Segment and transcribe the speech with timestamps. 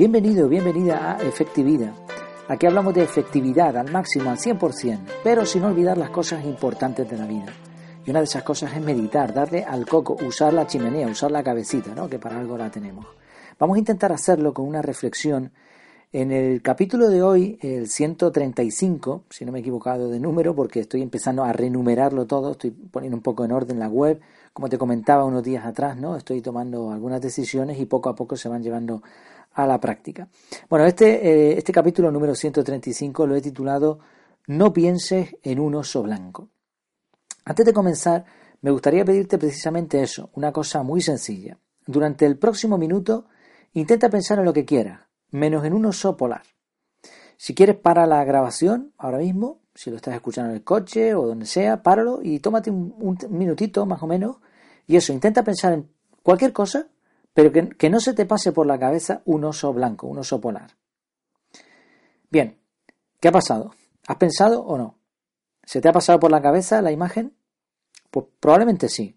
[0.00, 1.92] Bienvenido, bienvenida a Efectividad.
[2.48, 7.18] Aquí hablamos de efectividad al máximo, al 100%, pero sin olvidar las cosas importantes de
[7.18, 7.52] la vida.
[8.06, 11.42] Y una de esas cosas es meditar, darle al coco, usar la chimenea, usar la
[11.42, 12.08] cabecita, ¿no?
[12.08, 13.04] que para algo la tenemos.
[13.58, 15.52] Vamos a intentar hacerlo con una reflexión.
[16.12, 20.80] En el capítulo de hoy, el 135, si no me he equivocado de número, porque
[20.80, 24.18] estoy empezando a renumerarlo todo, estoy poniendo un poco en orden la web,
[24.54, 26.16] como te comentaba unos días atrás, ¿no?
[26.16, 29.02] Estoy tomando algunas decisiones y poco a poco se van llevando
[29.52, 30.28] a la práctica.
[30.68, 34.00] Bueno, este, eh, este capítulo número 135 lo he titulado
[34.46, 36.48] No pienses en un oso blanco.
[37.44, 38.24] Antes de comenzar,
[38.62, 41.58] me gustaría pedirte precisamente eso, una cosa muy sencilla.
[41.86, 43.26] Durante el próximo minuto,
[43.72, 45.00] intenta pensar en lo que quieras,
[45.30, 46.42] menos en un oso polar.
[47.36, 51.26] Si quieres, para la grabación ahora mismo, si lo estás escuchando en el coche o
[51.26, 54.36] donde sea, páralo y tómate un, un minutito más o menos.
[54.86, 55.88] Y eso, intenta pensar en
[56.22, 56.88] cualquier cosa
[57.34, 60.72] pero que, no se te pase por la cabeza un oso blanco, un oso polar.
[62.30, 62.58] Bien,
[63.20, 63.74] ¿qué ha pasado?
[64.06, 64.98] ¿Has pensado o no?
[65.64, 67.36] ¿Se te ha pasado por la cabeza la imagen?
[68.10, 69.16] Pues probablemente sí.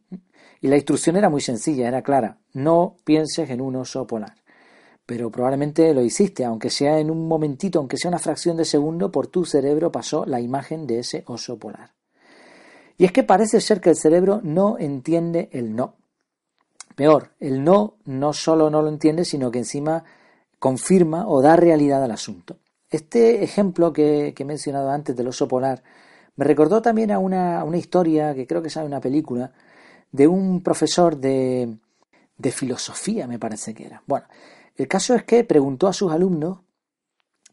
[0.61, 2.37] Y la instrucción era muy sencilla, era clara.
[2.53, 4.35] No pienses en un oso polar.
[5.05, 9.11] Pero probablemente lo hiciste, aunque sea en un momentito, aunque sea una fracción de segundo,
[9.11, 11.91] por tu cerebro pasó la imagen de ese oso polar.
[12.97, 15.95] Y es que parece ser que el cerebro no entiende el no.
[16.95, 20.03] Peor, el no no solo no lo entiende, sino que encima
[20.59, 22.57] confirma o da realidad al asunto.
[22.89, 25.83] Este ejemplo que, he mencionado antes del oso polar
[26.35, 29.51] me recordó también a una, historia que creo que sale una película
[30.11, 31.77] de un profesor de,
[32.37, 34.03] de filosofía, me parece que era.
[34.07, 34.27] Bueno,
[34.75, 36.59] el caso es que preguntó a sus alumnos,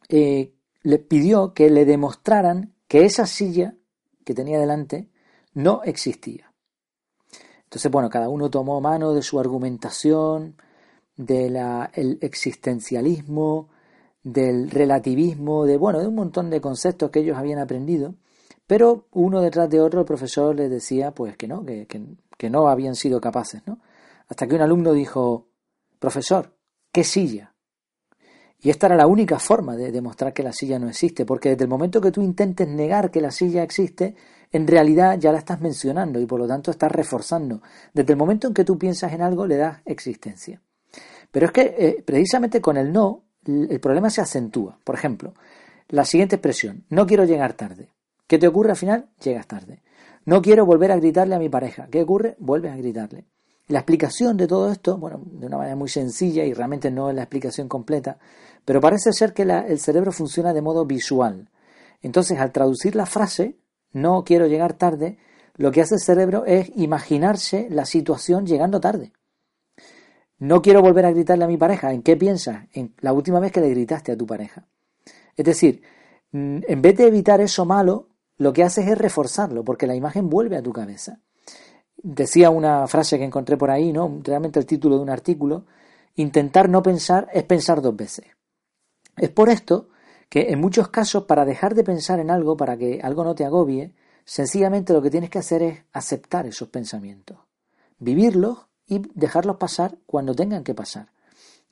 [0.09, 3.75] eh, le pidió que le demostraran que esa silla
[4.25, 5.09] que tenía delante
[5.55, 6.50] no existía.
[7.71, 10.57] Entonces, bueno, cada uno tomó mano de su argumentación,
[11.17, 11.57] del
[12.21, 13.69] existencialismo,
[14.25, 18.17] del relativismo, de bueno, de un montón de conceptos que ellos habían aprendido,
[18.67, 22.67] pero uno detrás de otro el profesor les decía pues que no, que, que no
[22.69, 23.79] habían sido capaces, ¿no?
[24.29, 25.47] Hasta que un alumno dijo,
[26.01, 26.53] profesor,
[26.91, 27.50] ¿qué silla?
[28.63, 31.65] Y esta era la única forma de demostrar que la silla no existe, porque desde
[31.65, 34.15] el momento que tú intentes negar que la silla existe,
[34.53, 37.63] en realidad ya la estás mencionando y por lo tanto estás reforzando.
[37.95, 40.61] Desde el momento en que tú piensas en algo le das existencia.
[41.31, 44.79] Pero es que eh, precisamente con el no el problema se acentúa.
[44.85, 45.35] Por ejemplo,
[45.89, 47.89] la siguiente expresión, no quiero llegar tarde.
[48.27, 49.09] ¿Qué te ocurre al final?
[49.23, 49.83] Llegas tarde.
[50.25, 51.89] No quiero volver a gritarle a mi pareja.
[51.91, 52.37] ¿Qué ocurre?
[52.39, 53.25] Vuelves a gritarle.
[53.71, 57.15] La explicación de todo esto, bueno, de una manera muy sencilla y realmente no es
[57.15, 58.19] la explicación completa,
[58.65, 61.49] pero parece ser que el cerebro funciona de modo visual.
[62.03, 63.61] Entonces, al traducir la frase,
[63.93, 65.19] no quiero llegar tarde,
[65.55, 69.13] lo que hace el cerebro es imaginarse la situación llegando tarde.
[70.41, 71.93] No quiero volver a gritarle a mi pareja.
[71.93, 72.67] ¿En qué piensas?
[72.73, 74.67] En la última vez que le gritaste a tu pareja.
[75.37, 75.83] Es decir,
[76.33, 80.29] mm, en vez de evitar eso malo, lo que haces es reforzarlo, porque la imagen
[80.29, 81.21] vuelve a tu cabeza.
[82.03, 84.21] Decía una frase que encontré por ahí, ¿no?
[84.23, 85.65] Realmente el título de un artículo.
[86.17, 88.27] Intentar no pensar es pensar dos veces.
[89.17, 89.89] Es por esto
[90.29, 93.45] que en muchos casos para dejar de pensar en algo, para que algo no te
[93.45, 93.93] agobie,
[94.25, 97.39] sencillamente lo que tienes que hacer es aceptar esos pensamientos,
[97.99, 101.09] vivirlos y dejarlos pasar cuando tengan que pasar.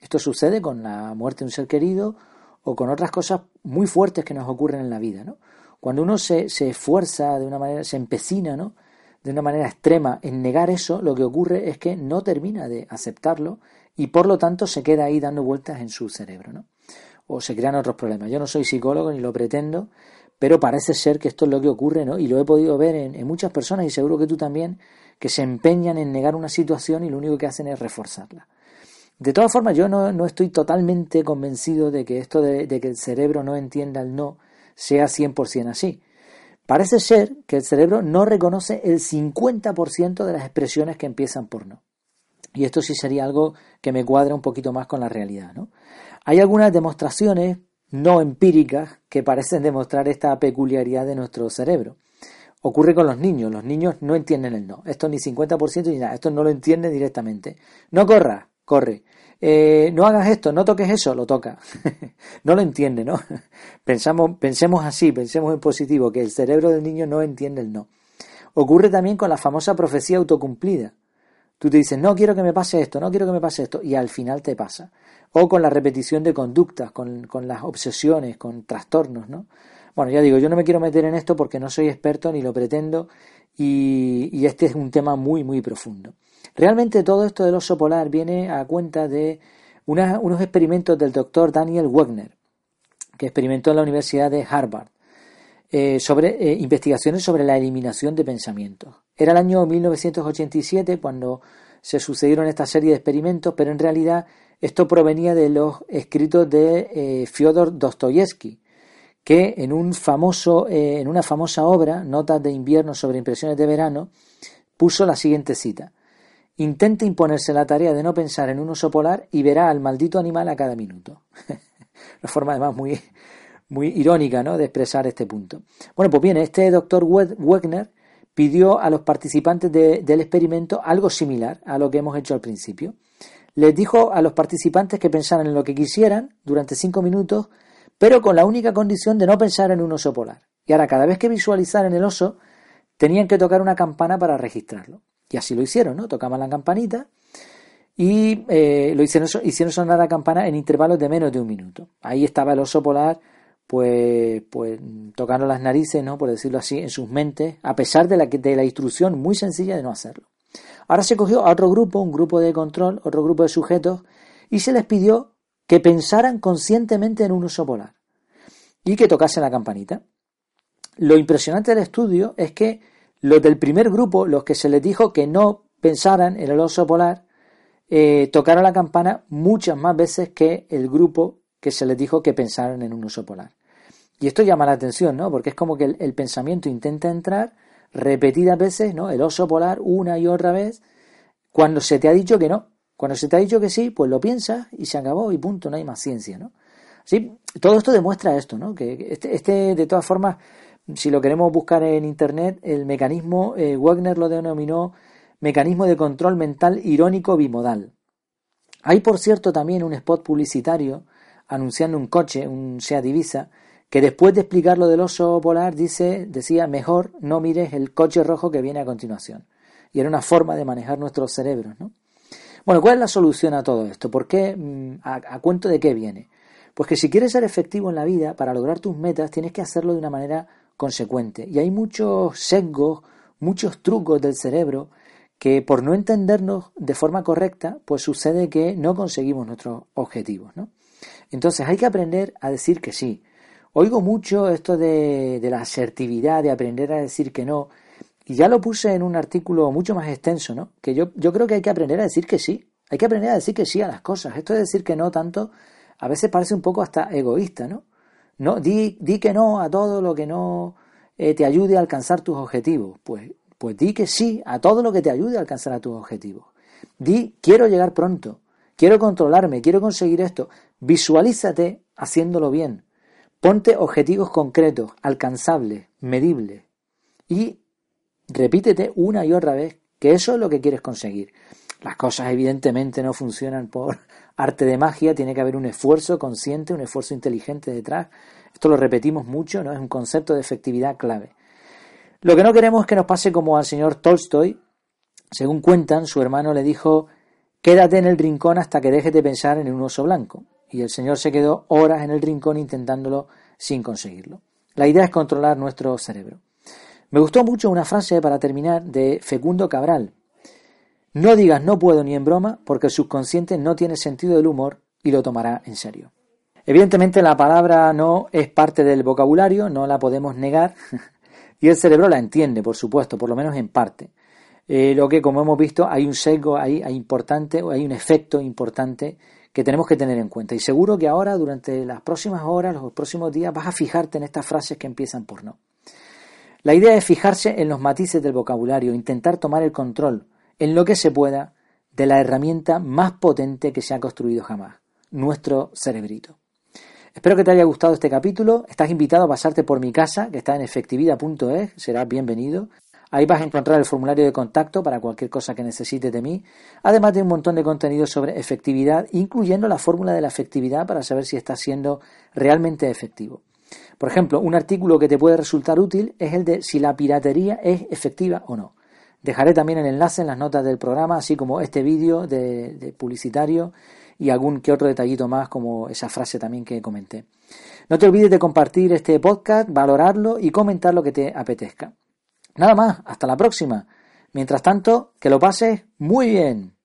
[0.01, 2.17] Esto sucede con la muerte de un ser querido
[2.63, 5.25] o con otras cosas muy fuertes que nos ocurren en la vida.
[5.25, 5.39] ¿no?
[5.81, 8.75] Cuando uno se, se esfuerza de una manera, se empecina ¿no?
[9.23, 12.87] De una manera extrema en negar eso, lo que ocurre es que no termina de
[12.89, 13.59] aceptarlo
[13.97, 16.53] y por lo tanto se queda ahí dando vueltas en su cerebro.
[16.53, 16.65] ¿no?
[17.29, 18.31] o se crean otros problemas.
[18.31, 19.89] Yo no soy psicólogo ni lo pretendo,
[20.39, 22.19] pero parece ser que esto es lo que ocurre, ¿no?
[22.19, 24.79] Y lo he podido ver en, muchas personas y seguro que tú también,
[25.19, 28.49] que se empeñan en negar una situación y lo único que hacen es reforzarla.
[29.19, 32.97] De todas formas, yo no, estoy totalmente convencido de que esto de, de, que el
[32.97, 34.39] cerebro no entienda el no
[34.75, 36.01] sea 100% así.
[36.69, 41.67] Parece ser que el cerebro no reconoce el 50% de las expresiones que empiezan por
[41.67, 41.83] no.
[42.53, 45.71] Y esto sí sería algo que me cuadra un poquito más con la realidad, ¿no?
[46.27, 47.57] Hay algunas demostraciones
[47.91, 51.97] no empíricas que parecen demostrar esta peculiaridad de nuestro cerebro.
[52.61, 56.13] Ocurre con los niños, los niños no entienden el no, esto ni 50% ni nada,
[56.13, 57.57] esto no lo entienden directamente.
[57.93, 59.05] No corras, corre.
[59.41, 61.59] Eh, no hagas esto, no toques eso, lo toca.
[62.45, 63.21] no lo entiende, ¿no?
[63.85, 67.89] Pensamos, pensemos así, pensemos en positivo, que el cerebro del niño no entiende el no.
[68.55, 70.93] Ocurre también con la famosa profecía autocumplida.
[71.59, 73.81] Tú te dices, no quiero que me pase esto, no quiero que me pase esto,
[73.83, 74.91] y al final te pasa
[75.33, 79.47] o con la repetición de conductas, con, las obsesiones, con trastornos, ¿no?
[79.95, 82.41] Bueno, ya digo, yo no me quiero meter en esto porque no soy experto ni
[82.41, 83.09] lo pretendo
[83.57, 86.15] y, este es un tema muy, muy profundo.
[86.55, 89.41] Realmente todo esto del oso polar viene a cuenta de
[89.87, 92.37] unos experimentos del doctor Daniel Wegner,
[93.17, 94.89] que experimentó en la Universidad de Harvard,
[95.71, 98.95] eh, sobre eh, investigaciones sobre la eliminación de pensamientos.
[99.15, 101.43] Era el año 1987 cuando
[101.83, 104.25] se sucedieron esta serie de experimentos, pero en realidad
[104.63, 108.61] esto provenía de los escritos de eh, Fyodor Dostoyevsky,
[109.23, 114.09] que en, un famoso, en una famosa obra, Notas de invierno sobre impresiones de verano,
[114.75, 115.93] puso la siguiente cita.
[116.61, 120.19] Intente imponerse la tarea de no pensar en un oso polar y verá al maldito
[120.19, 121.23] animal a cada minuto.
[121.49, 124.59] Una forma además muy, irónica ¿no?
[124.59, 125.63] de expresar este punto.
[125.95, 127.93] Bueno, pues bien, este doctor Wegner
[128.35, 132.95] pidió a los participantes del experimento algo similar a lo que hemos hecho al principio.
[133.55, 137.51] Les dijo a los participantes que pensaran en lo que quisieran durante cinco minutos,
[137.99, 140.43] pero con la única condición de no pensar en un oso polar.
[140.67, 142.39] Y ahora, cada vez que visualizaran el oso,
[142.97, 145.03] tenían que tocar una campana para registrarlo.
[145.31, 146.09] Y así lo hicieron, ¿no?
[146.09, 147.07] Tocaban la campanita
[147.97, 151.89] y eh, lo hicieron, hicieron sonar la campana en intervalos de menos de un minuto.
[152.01, 153.19] Ahí estaba el oso polar,
[153.67, 154.81] pues, pues
[155.15, 156.17] tocando las narices, ¿no?
[156.17, 159.77] Por decirlo así, en sus mentes, a pesar de la, de la instrucción muy sencilla
[159.77, 160.29] de no hacerlo.
[160.87, 164.03] Ahora se cogió a otro grupo, un grupo de control, otro grupo de sujetos,
[164.49, 165.33] y se les pidió
[165.67, 167.95] que pensaran conscientemente en un oso polar
[168.85, 170.03] y que tocasen la campanita.
[170.97, 172.81] Lo impresionante del estudio es que
[173.21, 176.87] los del primer grupo, los que se les dijo que no pensaran en el oso
[176.87, 177.25] polar,
[177.89, 182.35] eh, tocaron la campana muchas más veces que el grupo que se les dijo que
[182.35, 183.51] pensaran en un oso polar.
[184.21, 185.31] Y esto llama la atención, ¿no?
[185.31, 187.55] Porque es como que el, pensamiento intenta entrar
[187.93, 189.11] repetidas veces, ¿no?
[189.11, 190.83] El oso polar una y otra vez,
[191.51, 192.67] cuando se te ha dicho que no.
[192.97, 195.71] Cuando se te ha dicho que sí, pues lo piensas y se acabó y punto,
[195.71, 196.53] no hay más ciencia, ¿no?
[197.05, 198.75] Sí, todo esto demuestra esto, ¿no?
[198.75, 200.37] Que este, este de todas formas,
[200.95, 204.93] si lo queremos buscar en Internet, el mecanismo, eh, Wagner lo denominó
[205.41, 207.93] mecanismo de control mental irónico bimodal.
[208.83, 211.05] Hay, por cierto, también un spot publicitario
[211.47, 213.51] anunciando un coche, un Seat Ibiza,
[213.91, 218.23] que después de explicar lo del oso polar dice, decía, mejor no mires el coche
[218.23, 219.47] rojo que viene a continuación.
[219.93, 221.93] Y era una forma de manejar nuestros cerebros, ¿no?
[222.67, 224.11] Bueno, ¿cuál es la solución a todo esto?
[224.11, 224.55] ¿Por qué?
[224.55, 226.29] Mm, a cuento de qué viene?
[226.75, 229.61] Pues que si quieres ser efectivo en la vida, para lograr tus metas, tienes que
[229.61, 230.47] hacerlo de una manera
[230.79, 231.47] consecuente.
[231.47, 233.03] Y hay muchos sesgos,
[233.41, 234.89] muchos trucos del cerebro
[235.39, 240.71] que por no entendernos de forma correcta, pues sucede que no conseguimos nuestros objetivos, ¿no?
[241.31, 243.23] Entonces hay que aprender a decir que sí.
[243.73, 247.69] Oigo mucho esto de, de, la asertividad, de aprender a decir que no,
[248.25, 250.71] y ya lo puse en un artículo mucho más extenso, ¿no?
[250.81, 252.65] Que yo, yo creo que hay que aprender a decir que sí.
[252.91, 254.37] Hay que aprender a decir que sí a las cosas.
[254.37, 255.51] Esto de decir que no tanto,
[255.99, 257.85] a veces parece un poco hasta egoísta, ¿no?
[258.39, 260.77] No, di, di que no a todo lo que no
[261.17, 262.99] eh, te ayude a alcanzar tus objetivos.
[263.03, 265.97] Pues, pues di que sí a todo lo que te ayude a alcanzar a tus
[265.97, 266.47] objetivos.
[266.99, 268.41] Di, quiero llegar pronto,
[268.77, 270.49] quiero controlarme, quiero conseguir esto.
[270.81, 272.85] Visualízate haciéndolo bien.
[273.41, 276.65] Ponte objetivos concretos, alcanzables, medibles.
[277.29, 277.61] Y
[278.29, 281.33] repítete una y otra vez que eso es lo que quieres conseguir.
[281.81, 283.99] Las cosas evidentemente no funcionan por
[284.37, 288.09] arte de magia, tiene que haber un esfuerzo consciente, un esfuerzo inteligente detrás.
[288.53, 289.73] Esto lo repetimos mucho, ¿no?
[289.73, 291.35] Es un concepto de efectividad clave.
[292.21, 294.61] Lo que no queremos es que nos pase como al señor Tolstoy.
[295.31, 297.07] Según cuentan, su hermano le dijo,
[297.63, 300.45] quédate en el rincón hasta que dejes de pensar en un oso blanco.
[300.71, 304.41] Y el señor se quedó horas en el rincón intentándolo sin conseguirlo.
[304.75, 306.41] La idea es controlar nuestro cerebro.
[307.11, 310.13] Me gustó mucho una frase para terminar de Fecundo Cabral,
[311.19, 314.81] no digas no puedo ni en broma porque el subconsciente no tiene sentido del humor
[315.03, 316.13] y lo tomará en serio.
[316.65, 320.75] Evidentemente la palabra no es parte del vocabulario, no la podemos negar
[321.61, 324.13] y el cerebro la entiende, por supuesto, por lo menos en parte.
[324.67, 328.39] Eh, lo que, como hemos visto, hay un sesgo ahí hay importante, hay un efecto
[328.41, 329.17] importante
[329.51, 330.55] que tenemos que tener en cuenta.
[330.55, 334.25] Y seguro que ahora, durante las próximas horas, los próximos días, vas a fijarte en
[334.25, 335.59] estas frases que empiezan por no.
[336.63, 340.28] La idea es fijarse en los matices del vocabulario, intentar tomar el control,
[340.59, 341.55] en lo que se pueda
[341.93, 344.77] de la herramienta más potente que se ha construido jamás,
[345.11, 346.39] nuestro cerebrito.
[347.15, 348.65] Espero que te haya gustado este capítulo.
[348.69, 352.69] Estás invitado a pasarte por mi casa, que está en efectividad.es, serás bienvenido.
[353.11, 356.45] Ahí vas a encontrar el formulario de contacto para cualquier cosa que necesites de mí,
[356.83, 361.03] además de un montón de contenido sobre efectividad, incluyendo la fórmula de la efectividad para
[361.03, 362.01] saber si estás siendo
[362.35, 363.43] realmente efectivo.
[363.97, 367.55] Por ejemplo, un artículo que te puede resultar útil es el de si la piratería
[367.55, 368.75] es efectiva o no.
[369.23, 373.73] Dejaré también el enlace en las notas del programa, así como este vídeo de, publicitario
[374.19, 377.25] y algún que otro detallito más, como esa frase también que comenté.
[377.89, 381.93] No te olvides de compartir este podcast, valorarlo y comentar lo que te apetezca.
[382.57, 383.87] Nada más, hasta la próxima.
[384.33, 386.78] Mientras tanto, que lo pases muy bien.